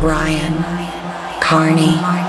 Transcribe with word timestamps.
Bryan 0.00 0.64
Kearney. 1.40 2.23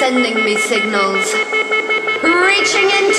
Sending 0.00 0.42
me 0.46 0.56
signals, 0.56 1.34
reaching 2.24 2.88
into 2.88 3.09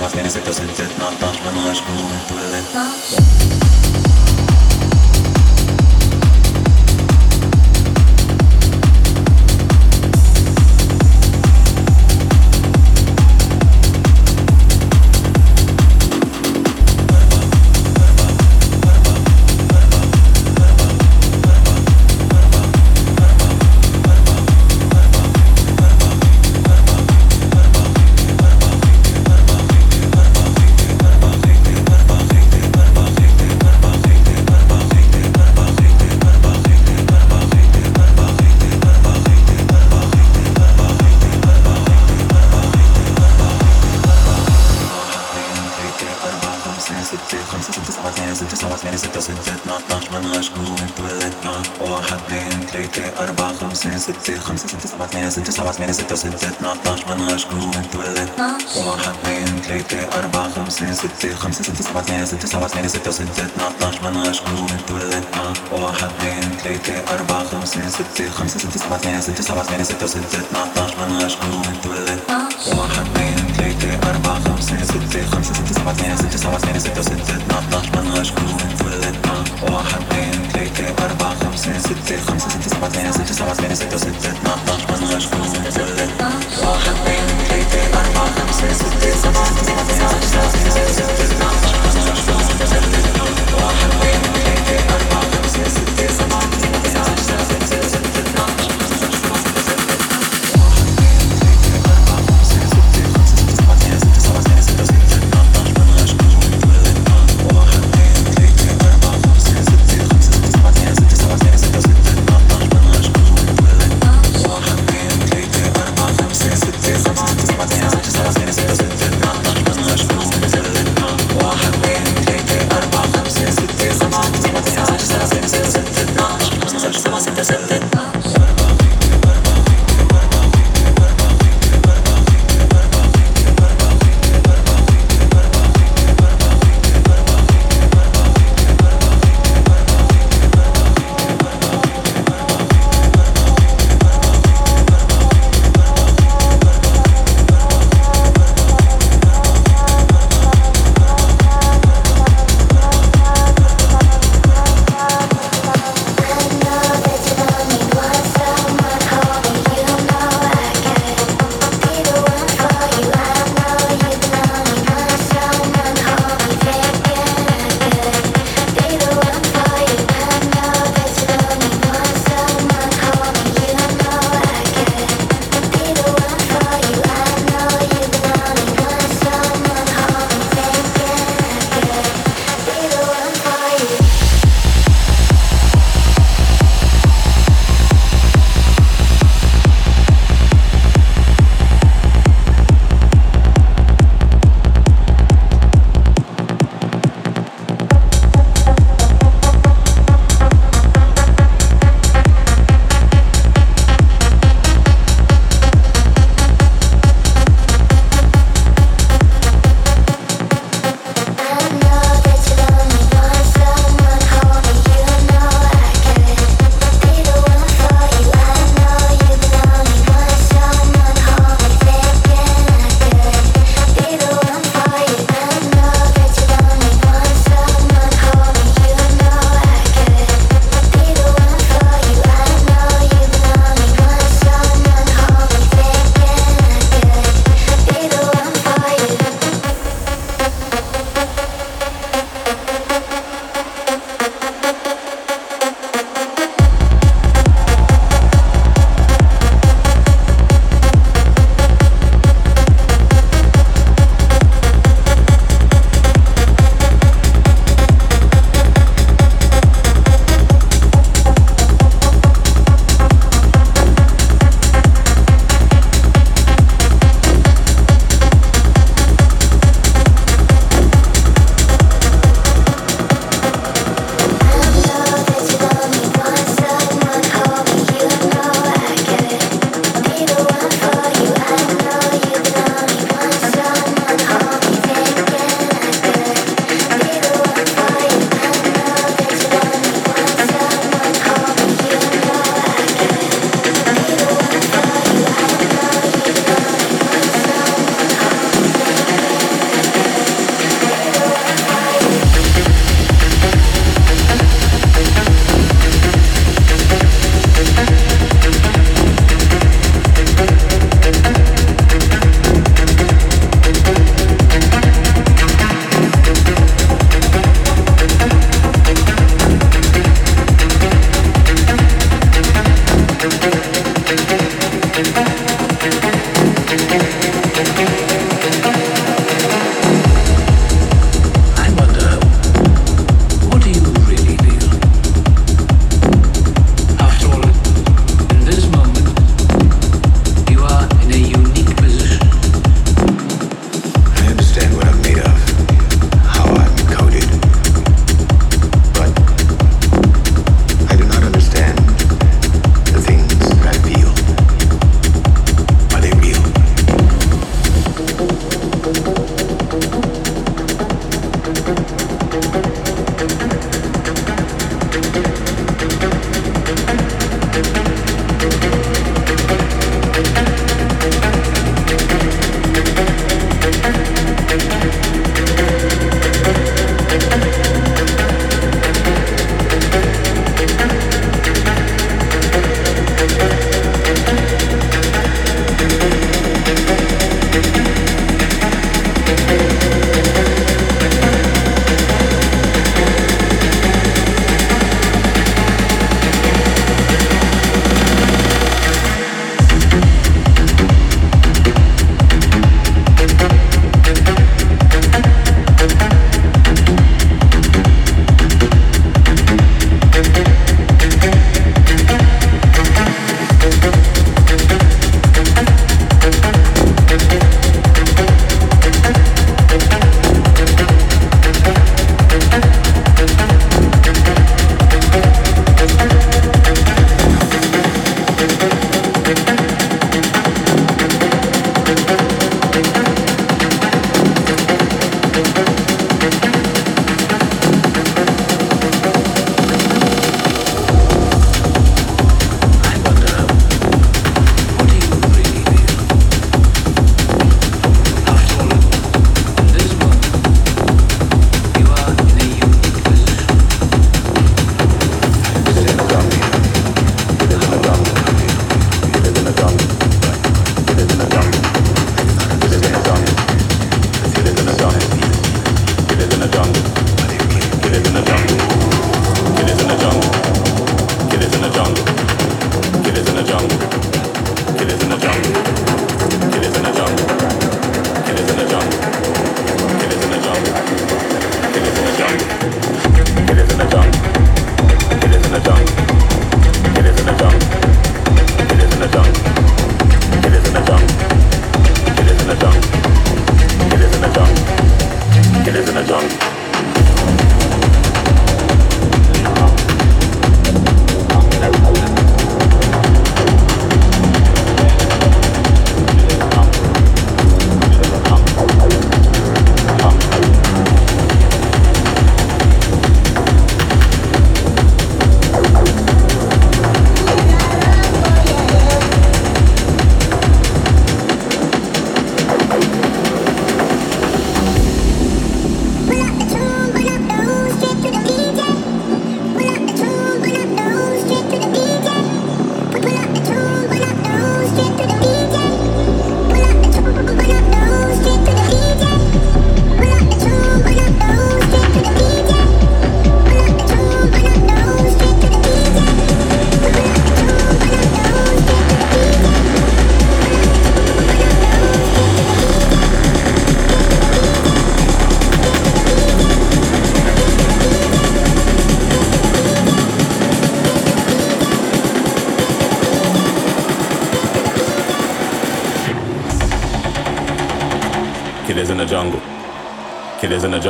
Ceva 0.00 0.12
tienes 0.12 0.34
que 0.34 0.52
sentir, 0.52 0.88
no 0.98 1.10
estás, 1.10 1.38
no 1.42 1.70
es 1.70 1.82
como 1.82 2.08
tú 2.26 2.34
ستة 61.20 61.34
خمسة 61.34 61.62
ستة 61.64 61.82
سبعة 61.84 62.02
ثمانية 62.02 62.24
ستة 62.24 62.46
سبعة 62.48 62.68
ثمانية 62.68 62.88
ستة 62.88 63.10
ستة 63.10 63.44
اتناشر 63.68 64.10
منغش 64.10 64.42
جروب 64.42 64.70
اتولد 64.70 65.24
واحد 65.72 66.08
اثنين 66.18 66.56
ثلاثة 66.64 67.14
أربعة 67.14 67.44
خمسة 67.44 67.88
ستة 67.88 68.30
خمسة 68.30 68.58
ستة 68.58 68.78
سبعة 68.80 68.98
ثمانية 68.98 69.20
ستة 69.20 69.42
سبعة 69.42 69.62
ثمانية 69.62 69.84
ستة 69.84 70.06
ستة 70.06 70.38
اتناشر 70.64 70.94
منغش 71.08 71.36
جروب 71.42 71.64
اتولد 71.80 72.20
واحد 72.78 73.06
اثنين 73.06 73.54
ثلاثة 73.56 74.10
أربعة 74.10 74.40
خمسة 74.44 74.84
ستة 74.84 75.26
خمسة 75.30 75.54
ستة 75.54 75.72
سبعة 75.74 75.94
ثمانية 75.94 76.16
ستة 76.16 76.36
سبعة 76.36 76.58
ثمانية 76.58 76.78
ستة 76.78 77.02
ستة 77.02 77.38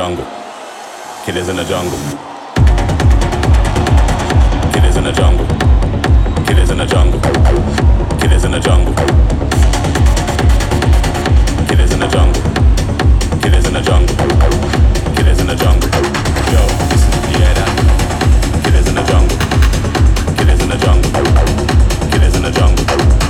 Jungle. 0.01 0.25
Killers 1.25 1.47
in 1.47 1.55
the 1.57 1.63
jungle. 1.63 1.99
Killers 4.73 4.95
in 4.97 5.03
the 5.03 5.11
jungle. 5.11 5.45
Killers 6.47 6.71
in 6.71 6.77
the 6.79 6.85
jungle. 6.87 7.21
Killers 8.19 8.43
in 8.43 8.51
the 8.51 8.59
jungle. 8.59 8.93
Killers 11.69 11.93
in 11.93 11.99
the 11.99 12.07
jungle. 12.07 12.41
Killers 13.41 13.65
in 13.67 13.73
the 13.73 13.81
jungle. 13.89 14.15
Killers 15.15 15.39
in 15.39 15.45
the 15.45 15.55
jungle. 15.63 15.89
Yo, 16.53 16.61
you 17.29 17.37
hear 17.37 17.53
that? 17.59 17.69
Killers 18.63 18.87
in 18.87 18.95
the 18.95 19.03
jungle. 19.03 19.37
Killers 20.35 20.61
in 20.63 20.69
the 20.69 20.77
jungle. 20.77 21.11
Killers 22.09 22.35
in 22.35 22.41
the 22.41 22.51
jungle. 22.51 23.20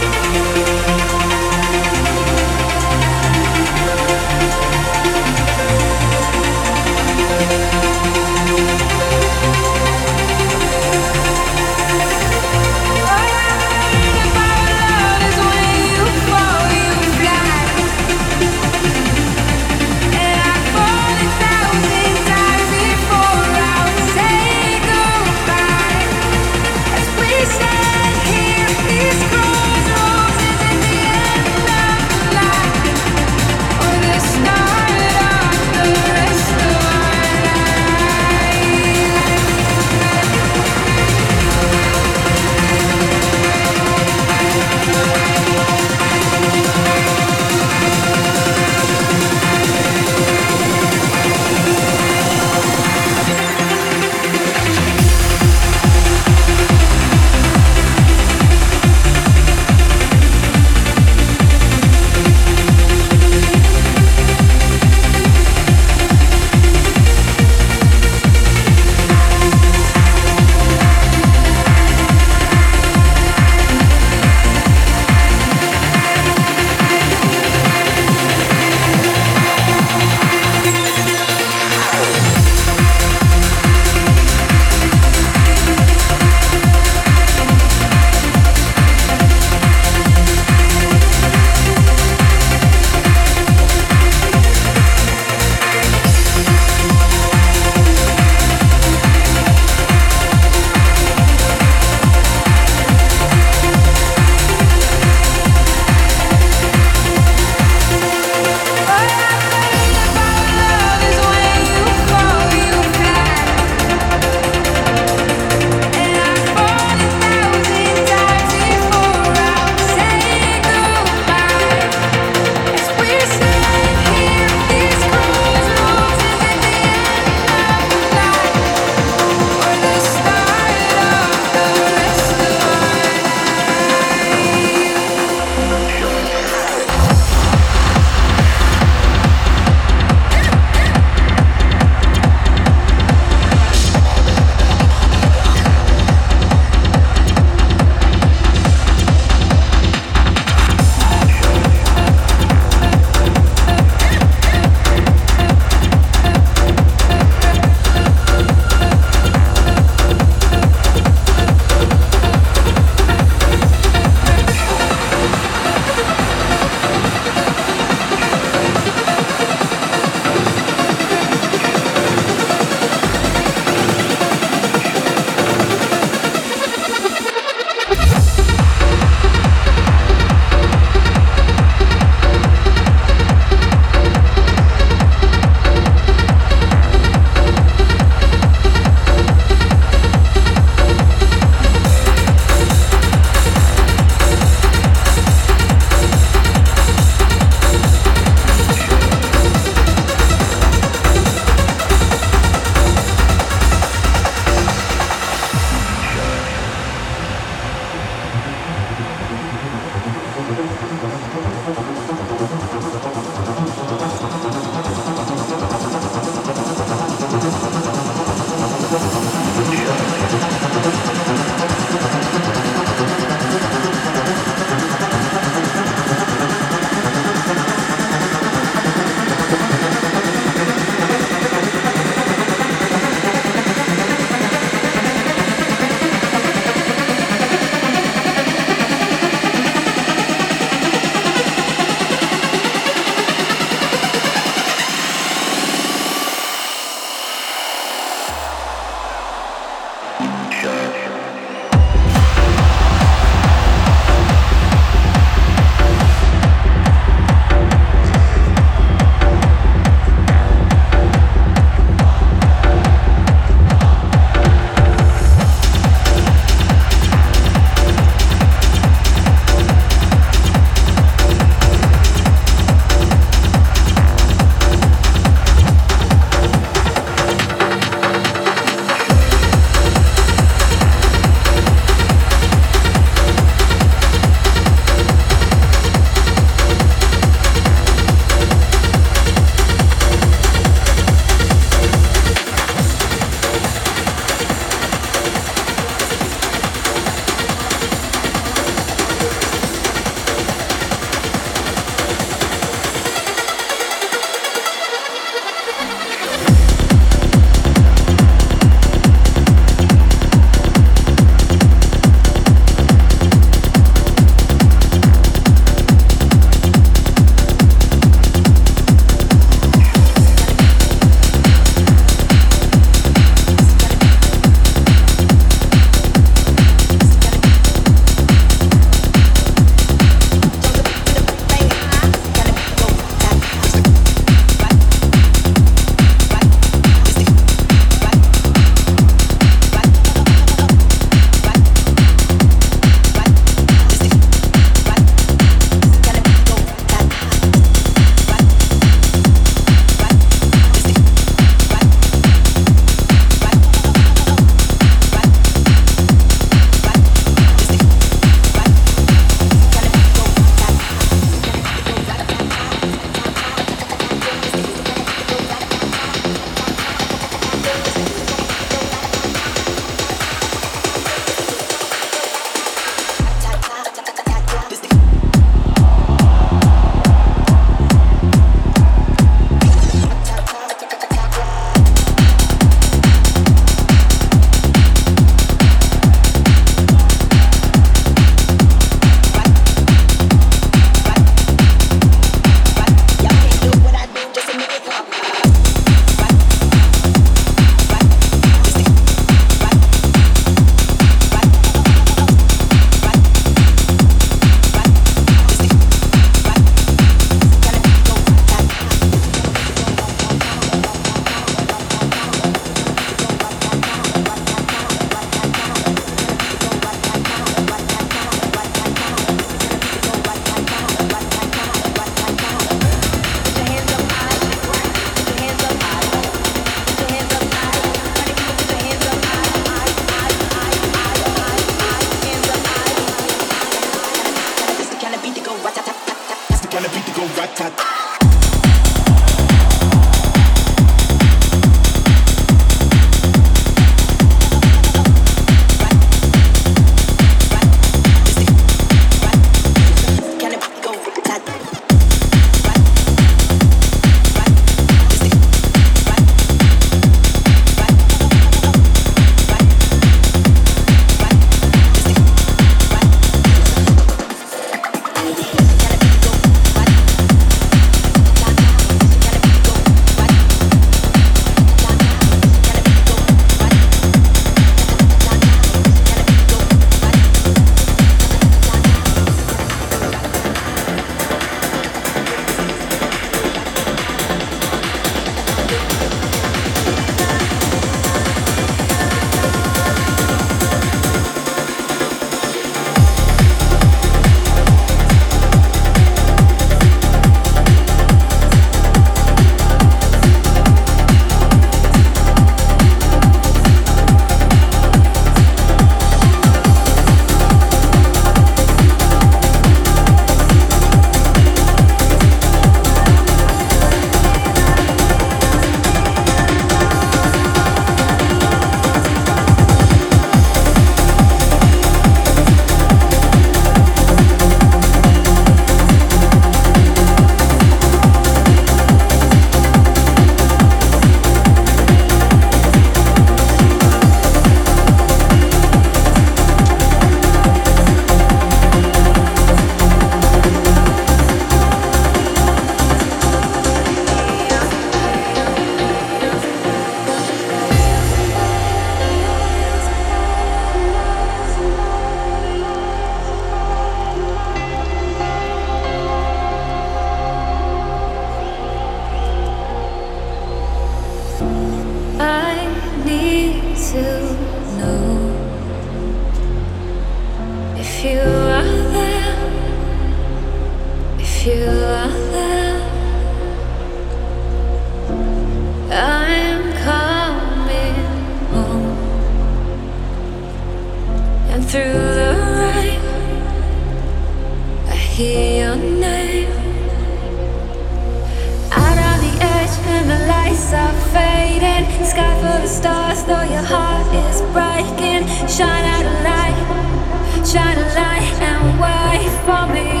Could 599.45 599.73
be 599.73 600.00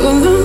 Come 0.00 0.22
on. 0.24 0.40